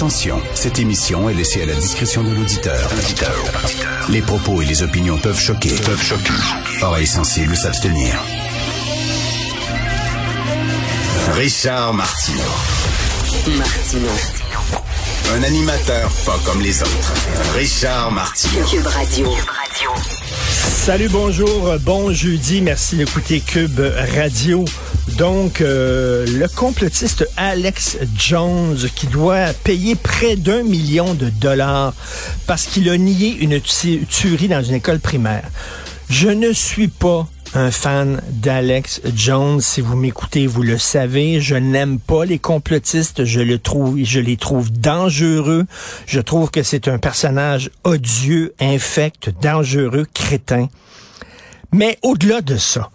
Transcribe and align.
Attention, 0.00 0.40
cette 0.54 0.78
émission 0.78 1.28
est 1.28 1.34
laissée 1.34 1.60
à 1.60 1.66
la 1.66 1.74
discrétion 1.74 2.22
de 2.22 2.30
l'auditeur. 2.30 2.88
Les 4.08 4.22
propos 4.22 4.62
et 4.62 4.64
les 4.64 4.82
opinions 4.82 5.18
peuvent 5.18 5.38
choquer. 5.38 5.74
Peuvent 5.84 6.02
choquer. 6.02 6.32
Oreilles 6.80 7.06
sensibles 7.06 7.54
s'abstenir. 7.54 8.14
Richard 11.34 11.92
Martineau. 11.92 12.40
Martineau. 13.58 14.08
Un 15.34 15.42
animateur 15.42 16.10
pas 16.24 16.38
comme 16.46 16.62
les 16.62 16.80
autres. 16.80 17.14
Richard 17.54 18.10
Martineau. 18.10 18.64
Cube 18.64 18.86
Radio. 18.86 19.28
Salut, 20.82 21.08
bonjour, 21.10 21.76
bon 21.80 22.10
jeudi, 22.10 22.62
merci 22.62 22.96
d'écouter 22.96 23.40
Cube 23.40 23.80
Radio. 24.16 24.64
Donc, 25.16 25.60
euh, 25.60 26.26
le 26.26 26.48
complotiste 26.48 27.28
Alex 27.36 27.98
Jones 28.16 28.78
qui 28.94 29.06
doit 29.06 29.52
payer 29.64 29.94
près 29.94 30.36
d'un 30.36 30.62
million 30.62 31.14
de 31.14 31.28
dollars 31.28 31.94
parce 32.46 32.66
qu'il 32.66 32.88
a 32.88 32.96
nié 32.96 33.36
une 33.40 33.60
tuerie 33.60 34.48
dans 34.48 34.62
une 34.62 34.74
école 34.74 35.00
primaire. 35.00 35.44
Je 36.08 36.28
ne 36.28 36.52
suis 36.52 36.88
pas 36.88 37.28
un 37.54 37.70
fan 37.70 38.20
d'Alex 38.30 39.00
Jones. 39.14 39.60
Si 39.60 39.80
vous 39.80 39.96
m'écoutez, 39.96 40.46
vous 40.46 40.62
le 40.62 40.78
savez. 40.78 41.40
Je 41.40 41.56
n'aime 41.56 41.98
pas 41.98 42.24
les 42.24 42.38
complotistes. 42.38 43.24
Je 43.24 43.40
le 43.40 43.58
je 44.04 44.20
les 44.20 44.36
trouve 44.36 44.70
dangereux. 44.70 45.66
Je 46.06 46.20
trouve 46.20 46.50
que 46.50 46.62
c'est 46.62 46.88
un 46.88 46.98
personnage 46.98 47.70
odieux, 47.84 48.54
infect, 48.60 49.30
dangereux, 49.40 50.06
crétin. 50.14 50.68
Mais 51.72 51.98
au-delà 52.02 52.40
de 52.40 52.56
ça, 52.56 52.90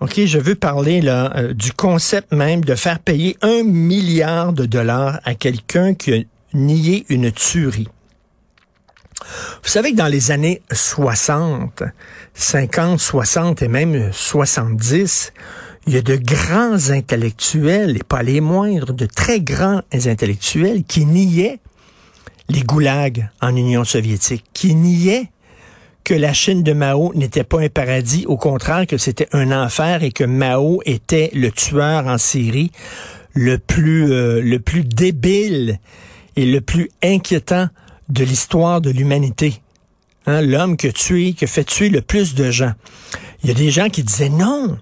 OK, 0.00 0.24
je 0.24 0.38
veux 0.38 0.54
parler 0.54 1.02
là 1.02 1.30
euh, 1.36 1.52
du 1.52 1.72
concept 1.72 2.32
même 2.32 2.64
de 2.64 2.74
faire 2.74 3.00
payer 3.00 3.36
un 3.42 3.62
milliard 3.62 4.54
de 4.54 4.64
dollars 4.64 5.20
à 5.24 5.34
quelqu'un 5.34 5.92
qui 5.92 6.14
a 6.14 6.18
nié 6.54 7.04
une 7.10 7.30
tuerie. 7.30 7.88
Vous 9.62 9.68
savez 9.68 9.92
que 9.92 9.96
dans 9.96 10.06
les 10.06 10.30
années 10.30 10.62
60, 10.72 11.82
50, 12.32 12.98
60 12.98 13.60
et 13.60 13.68
même 13.68 14.10
70, 14.10 15.34
il 15.86 15.92
y 15.92 15.96
a 15.98 16.02
de 16.02 16.16
grands 16.16 16.90
intellectuels, 16.90 17.96
et 17.96 18.02
pas 18.02 18.22
les 18.22 18.40
moindres, 18.40 18.94
de 18.94 19.04
très 19.04 19.40
grands 19.40 19.82
intellectuels 19.92 20.84
qui 20.84 21.04
niaient 21.04 21.58
les 22.48 22.62
goulags 22.62 23.28
en 23.42 23.54
Union 23.54 23.84
soviétique, 23.84 24.46
qui 24.54 24.74
niaient 24.74 25.30
que 26.04 26.14
la 26.14 26.32
Chine 26.32 26.62
de 26.62 26.72
Mao 26.72 27.12
n'était 27.14 27.44
pas 27.44 27.60
un 27.60 27.68
paradis, 27.68 28.24
au 28.26 28.36
contraire 28.36 28.86
que 28.86 28.98
c'était 28.98 29.28
un 29.32 29.52
enfer 29.52 30.02
et 30.02 30.12
que 30.12 30.24
Mao 30.24 30.80
était 30.84 31.30
le 31.34 31.50
tueur 31.50 32.06
en 32.06 32.18
série 32.18 32.72
le 33.32 33.58
plus 33.58 34.12
euh, 34.12 34.40
le 34.40 34.58
plus 34.58 34.84
débile 34.84 35.78
et 36.36 36.46
le 36.46 36.60
plus 36.60 36.90
inquiétant 37.02 37.68
de 38.08 38.24
l'histoire 38.24 38.80
de 38.80 38.90
l'humanité. 38.90 39.62
Hein, 40.26 40.42
L'homme 40.42 40.76
que 40.76 40.88
tué, 40.88 41.34
que 41.34 41.46
fait 41.46 41.64
tuer 41.64 41.88
le 41.88 42.00
plus 42.00 42.34
de 42.34 42.50
gens? 42.50 42.72
Il 43.42 43.48
y 43.48 43.52
a 43.52 43.54
des 43.54 43.70
gens 43.70 43.88
qui 43.88 44.02
disaient 44.02 44.28
non, 44.28 44.78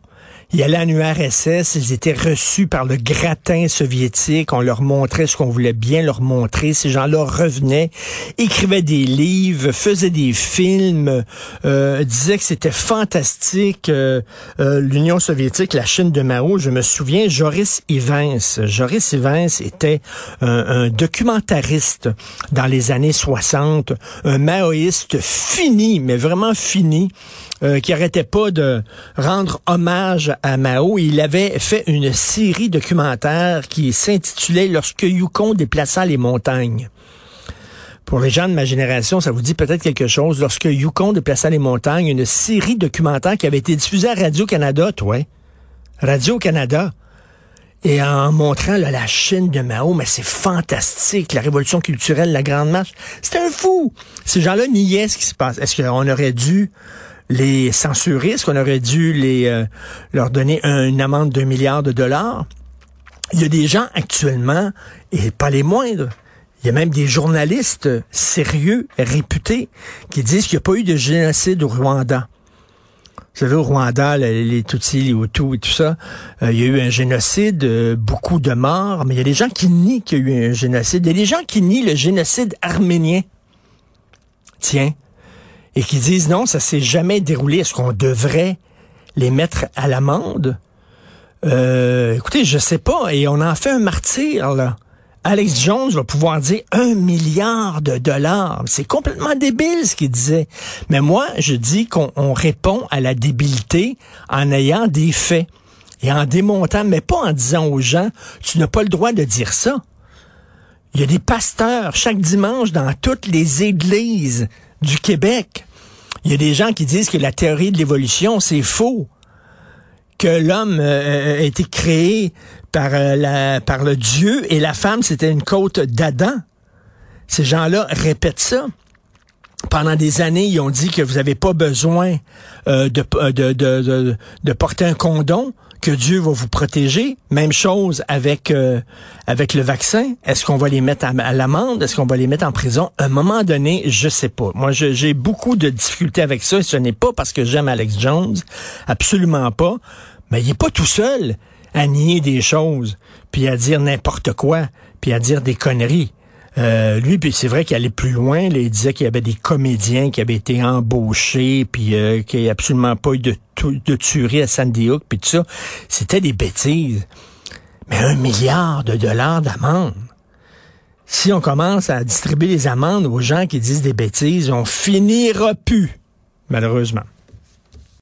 il 0.50 0.60
y 0.60 0.62
allaient 0.62 0.78
en 0.78 0.88
URSS, 0.88 1.74
ils 1.74 1.92
étaient 1.92 2.14
reçus 2.14 2.66
par 2.66 2.86
le 2.86 2.96
gratin 2.96 3.68
soviétique, 3.68 4.54
on 4.54 4.62
leur 4.62 4.80
montrait 4.80 5.26
ce 5.26 5.36
qu'on 5.36 5.50
voulait 5.50 5.74
bien 5.74 6.00
leur 6.00 6.22
montrer. 6.22 6.72
Ces 6.72 6.88
gens-là 6.88 7.22
revenaient, 7.22 7.90
écrivaient 8.38 8.80
des 8.80 9.04
livres, 9.04 9.72
faisaient 9.72 10.08
des 10.08 10.32
films, 10.32 11.22
euh, 11.66 12.02
disaient 12.02 12.38
que 12.38 12.44
c'était 12.44 12.70
fantastique. 12.70 13.90
Euh, 13.90 14.22
euh, 14.58 14.80
L'Union 14.80 15.18
soviétique, 15.18 15.74
la 15.74 15.84
Chine 15.84 16.12
de 16.12 16.22
Mao, 16.22 16.56
je 16.56 16.70
me 16.70 16.80
souviens, 16.80 17.28
Joris 17.28 17.82
Ivens. 17.90 18.60
Joris 18.64 19.12
Ivens 19.12 19.60
était 19.60 20.00
un, 20.40 20.88
documentariste 20.88 22.08
dans 22.52 22.66
les 22.66 22.90
années 22.90 23.12
60, 23.12 23.92
un 24.24 24.38
maoïste 24.38 25.18
fini, 25.20 26.00
mais 26.00 26.16
vraiment 26.16 26.54
fini. 26.54 27.10
qui 27.82 27.92
arrêtait 27.92 28.22
pas 28.22 28.52
de 28.52 28.82
rendre 29.16 29.60
hommage 29.66 30.32
à 30.42 30.56
Mao. 30.56 30.98
Il 30.98 31.20
avait 31.20 31.58
fait 31.58 31.84
une 31.86 32.12
série 32.12 32.70
documentaire 32.70 33.68
qui 33.68 33.92
s'intitulait 33.92 34.68
Lorsque 34.68 35.02
Yukon 35.02 35.54
déplaça 35.54 36.04
les 36.04 36.16
montagnes. 36.16 36.88
Pour 38.04 38.20
les 38.20 38.30
gens 38.30 38.48
de 38.48 38.54
ma 38.54 38.64
génération, 38.64 39.20
ça 39.20 39.30
vous 39.30 39.42
dit 39.42 39.54
peut-être 39.54 39.82
quelque 39.82 40.06
chose. 40.06 40.40
Lorsque 40.40 40.64
Yukon 40.64 41.12
déplaça 41.12 41.50
les 41.50 41.58
montagnes, 41.58 42.08
une 42.08 42.24
série 42.24 42.76
documentaire 42.76 43.36
qui 43.36 43.46
avait 43.46 43.58
été 43.58 43.76
diffusée 43.76 44.08
à 44.08 44.14
Radio-Canada, 44.14 44.92
toi. 44.92 45.18
Radio-Canada. 46.00 46.92
Et 47.84 48.02
en 48.02 48.32
montrant 48.32 48.76
la 48.76 49.06
Chine 49.06 49.50
de 49.50 49.60
Mao, 49.60 49.94
mais 49.94 50.04
c'est 50.04 50.24
fantastique, 50.24 51.32
la 51.32 51.40
révolution 51.40 51.80
culturelle, 51.80 52.32
la 52.32 52.42
grande 52.42 52.70
marche. 52.70 52.92
C'est 53.22 53.38
un 53.38 53.50
fou. 53.50 53.92
Ces 54.24 54.40
gens-là 54.40 54.66
niaient 54.66 55.06
ce 55.06 55.16
qui 55.16 55.26
se 55.26 55.34
passe. 55.34 55.58
Est-ce 55.58 55.80
qu'on 55.80 56.08
aurait 56.08 56.32
dû 56.32 56.72
les 57.28 57.72
censurer? 57.72 58.30
Est-ce 58.30 58.46
qu'on 58.46 58.56
aurait 58.56 58.80
dû 58.80 59.12
les, 59.12 59.46
euh, 59.46 59.64
leur 60.12 60.30
donner 60.30 60.60
une 60.64 61.00
amende 61.00 61.30
d'un 61.30 61.44
milliard 61.44 61.82
de 61.82 61.92
dollars? 61.92 62.46
Il 63.32 63.40
y 63.40 63.44
a 63.44 63.48
des 63.48 63.66
gens 63.66 63.86
actuellement, 63.94 64.72
et 65.12 65.30
pas 65.30 65.50
les 65.50 65.62
moindres, 65.62 66.08
il 66.62 66.66
y 66.66 66.70
a 66.70 66.72
même 66.72 66.90
des 66.90 67.06
journalistes 67.06 67.88
sérieux, 68.10 68.88
réputés, 68.98 69.68
qui 70.10 70.22
disent 70.22 70.46
qu'il 70.46 70.56
n'y 70.56 70.62
a 70.62 70.62
pas 70.62 70.74
eu 70.74 70.82
de 70.82 70.96
génocide 70.96 71.62
au 71.62 71.68
Rwanda. 71.68 72.28
Vous 73.16 73.44
savez, 73.44 73.54
au 73.54 73.62
Rwanda, 73.62 74.18
les, 74.18 74.64
Tutsis, 74.64 75.02
les 75.02 75.12
Hutus 75.12 75.54
et 75.54 75.58
tout 75.58 75.70
ça, 75.70 75.96
euh, 76.42 76.50
il 76.50 76.58
y 76.58 76.64
a 76.64 76.66
eu 76.66 76.80
un 76.80 76.90
génocide, 76.90 77.62
euh, 77.62 77.94
beaucoup 77.94 78.40
de 78.40 78.52
morts, 78.52 79.04
mais 79.04 79.14
il 79.14 79.18
y 79.18 79.20
a 79.20 79.24
des 79.24 79.34
gens 79.34 79.48
qui 79.48 79.68
nient 79.68 80.00
qu'il 80.00 80.28
y 80.28 80.32
a 80.32 80.34
eu 80.34 80.50
un 80.50 80.52
génocide. 80.52 81.06
Il 81.06 81.12
y 81.12 81.14
a 81.14 81.18
des 81.18 81.26
gens 81.26 81.44
qui 81.46 81.62
nient 81.62 81.84
le 81.84 81.94
génocide 81.94 82.56
arménien. 82.62 83.20
Tiens, 84.58 84.92
et 85.74 85.82
qui 85.82 85.98
disent 85.98 86.28
non, 86.28 86.46
ça 86.46 86.60
s'est 86.60 86.80
jamais 86.80 87.20
déroulé. 87.20 87.58
Est-ce 87.58 87.74
qu'on 87.74 87.92
devrait 87.92 88.58
les 89.16 89.30
mettre 89.30 89.66
à 89.76 89.88
l'amende? 89.88 90.58
Euh, 91.44 92.14
écoutez, 92.14 92.44
je 92.44 92.58
sais 92.58 92.78
pas. 92.78 93.12
Et 93.14 93.28
on 93.28 93.40
en 93.40 93.54
fait 93.54 93.70
un 93.70 93.78
martyr, 93.78 94.54
là. 94.54 94.76
Alex 95.24 95.60
Jones 95.60 95.90
va 95.90 96.04
pouvoir 96.04 96.40
dire 96.40 96.62
un 96.72 96.94
milliard 96.94 97.82
de 97.82 97.98
dollars. 97.98 98.62
C'est 98.66 98.86
complètement 98.86 99.34
débile 99.34 99.84
ce 99.84 99.94
qu'il 99.94 100.10
disait. 100.10 100.48
Mais 100.88 101.00
moi, 101.00 101.26
je 101.38 101.54
dis 101.54 101.86
qu'on 101.86 102.32
répond 102.32 102.86
à 102.90 103.00
la 103.00 103.14
débilité 103.14 103.98
en 104.30 104.50
ayant 104.52 104.86
des 104.86 105.12
faits 105.12 105.46
et 106.02 106.12
en 106.12 106.24
démontant, 106.24 106.84
mais 106.84 107.00
pas 107.00 107.16
en 107.16 107.32
disant 107.32 107.66
aux 107.66 107.80
gens, 107.80 108.10
tu 108.40 108.58
n'as 108.58 108.68
pas 108.68 108.82
le 108.82 108.88
droit 108.88 109.12
de 109.12 109.24
dire 109.24 109.52
ça. 109.52 109.82
Il 110.94 111.00
y 111.00 111.04
a 111.04 111.06
des 111.06 111.18
pasteurs 111.18 111.94
chaque 111.94 112.20
dimanche 112.20 112.72
dans 112.72 112.92
toutes 113.00 113.26
les 113.26 113.64
églises 113.64 114.48
du 114.82 114.98
Québec 114.98 115.64
il 116.24 116.32
y 116.32 116.34
a 116.34 116.36
des 116.36 116.54
gens 116.54 116.72
qui 116.72 116.84
disent 116.84 117.10
que 117.10 117.18
la 117.18 117.32
théorie 117.32 117.72
de 117.72 117.78
l'évolution, 117.78 118.40
c'est 118.40 118.62
faux. 118.62 119.08
Que 120.18 120.40
l'homme 120.40 120.80
euh, 120.80 120.82
euh, 120.82 121.38
a 121.38 121.42
été 121.42 121.64
créé 121.64 122.32
par, 122.72 122.90
euh, 122.92 123.14
la, 123.14 123.60
par 123.60 123.84
le 123.84 123.96
Dieu 123.96 124.42
et 124.52 124.58
la 124.58 124.74
femme, 124.74 125.02
c'était 125.02 125.30
une 125.30 125.42
côte 125.42 125.78
d'Adam. 125.78 126.34
Ces 127.28 127.44
gens-là 127.44 127.86
répètent 127.88 128.40
ça. 128.40 128.66
Pendant 129.70 129.96
des 129.96 130.20
années, 130.20 130.46
ils 130.46 130.60
ont 130.60 130.70
dit 130.70 130.90
que 130.90 131.02
vous 131.02 131.14
n'avez 131.14 131.34
pas 131.34 131.52
besoin 131.52 132.16
de, 132.66 132.88
de, 132.88 133.52
de, 133.52 134.16
de, 134.44 134.52
porter 134.52 134.84
un 134.84 134.94
condom, 134.94 135.52
que 135.80 135.90
Dieu 135.90 136.20
va 136.20 136.32
vous 136.32 136.48
protéger. 136.48 137.16
Même 137.30 137.52
chose 137.52 138.02
avec 138.08 138.50
euh, 138.50 138.80
avec 139.26 139.54
le 139.54 139.62
vaccin. 139.62 140.14
Est-ce 140.24 140.44
qu'on 140.44 140.56
va 140.56 140.68
les 140.68 140.80
mettre 140.80 141.06
à, 141.06 141.32
l'amende? 141.32 141.82
Est-ce 141.82 141.96
qu'on 141.96 142.06
va 142.06 142.16
les 142.16 142.26
mettre 142.26 142.46
en 142.46 142.52
prison? 142.52 142.90
À 142.98 143.04
un 143.04 143.08
moment 143.08 143.44
donné, 143.44 143.82
je 143.86 144.08
sais 144.08 144.28
pas. 144.28 144.50
Moi, 144.54 144.72
j'ai 144.72 145.14
beaucoup 145.14 145.56
de 145.56 145.68
difficultés 145.70 146.22
avec 146.22 146.42
ça. 146.42 146.62
Ce 146.62 146.76
n'est 146.76 146.92
pas 146.92 147.12
parce 147.12 147.32
que 147.32 147.44
j'aime 147.44 147.68
Alex 147.68 147.98
Jones. 147.98 148.36
Absolument 148.86 149.50
pas. 149.52 149.76
Mais 150.30 150.42
il 150.42 150.50
est 150.50 150.58
pas 150.58 150.70
tout 150.70 150.86
seul 150.86 151.36
à 151.74 151.86
nier 151.86 152.20
des 152.20 152.40
choses, 152.40 152.98
puis 153.30 153.48
à 153.48 153.56
dire 153.56 153.80
n'importe 153.80 154.32
quoi, 154.32 154.68
puis 155.00 155.12
à 155.12 155.20
dire 155.20 155.42
des 155.42 155.54
conneries. 155.54 156.12
Euh, 156.58 156.98
lui, 156.98 157.18
puis 157.18 157.30
c'est 157.32 157.46
vrai 157.46 157.64
qu'il 157.64 157.76
allait 157.76 157.88
plus 157.88 158.10
loin. 158.10 158.40
il 158.40 158.70
disait 158.70 158.92
qu'il 158.92 159.04
y 159.04 159.06
avait 159.06 159.20
des 159.20 159.34
comédiens 159.34 160.10
qui 160.10 160.20
avaient 160.20 160.34
été 160.34 160.62
embauchés, 160.62 161.64
puis 161.64 161.94
euh, 161.94 162.22
qu'il 162.22 162.40
n'y 162.40 162.48
a 162.48 162.52
absolument 162.52 162.96
pas 162.96 163.12
eu 163.12 163.18
de, 163.18 163.36
de 163.62 163.96
tuerie 163.96 164.42
à 164.42 164.48
Sandy 164.48 164.90
Hook, 164.90 165.02
puis 165.08 165.18
tout 165.18 165.28
ça. 165.28 165.44
C'était 165.88 166.20
des 166.20 166.32
bêtises. 166.32 167.06
Mais 167.88 167.98
un 167.98 168.16
milliard 168.16 168.82
de 168.82 168.96
dollars 168.96 169.40
d'amende. 169.40 169.94
Si 171.06 171.32
on 171.32 171.40
commence 171.40 171.88
à 171.88 172.04
distribuer 172.04 172.48
les 172.48 172.66
amendes 172.66 173.06
aux 173.06 173.20
gens 173.20 173.46
qui 173.46 173.60
disent 173.60 173.80
des 173.80 173.94
bêtises, 173.94 174.50
on 174.50 174.64
finira 174.64 175.54
plus, 175.54 175.98
malheureusement. 176.50 177.04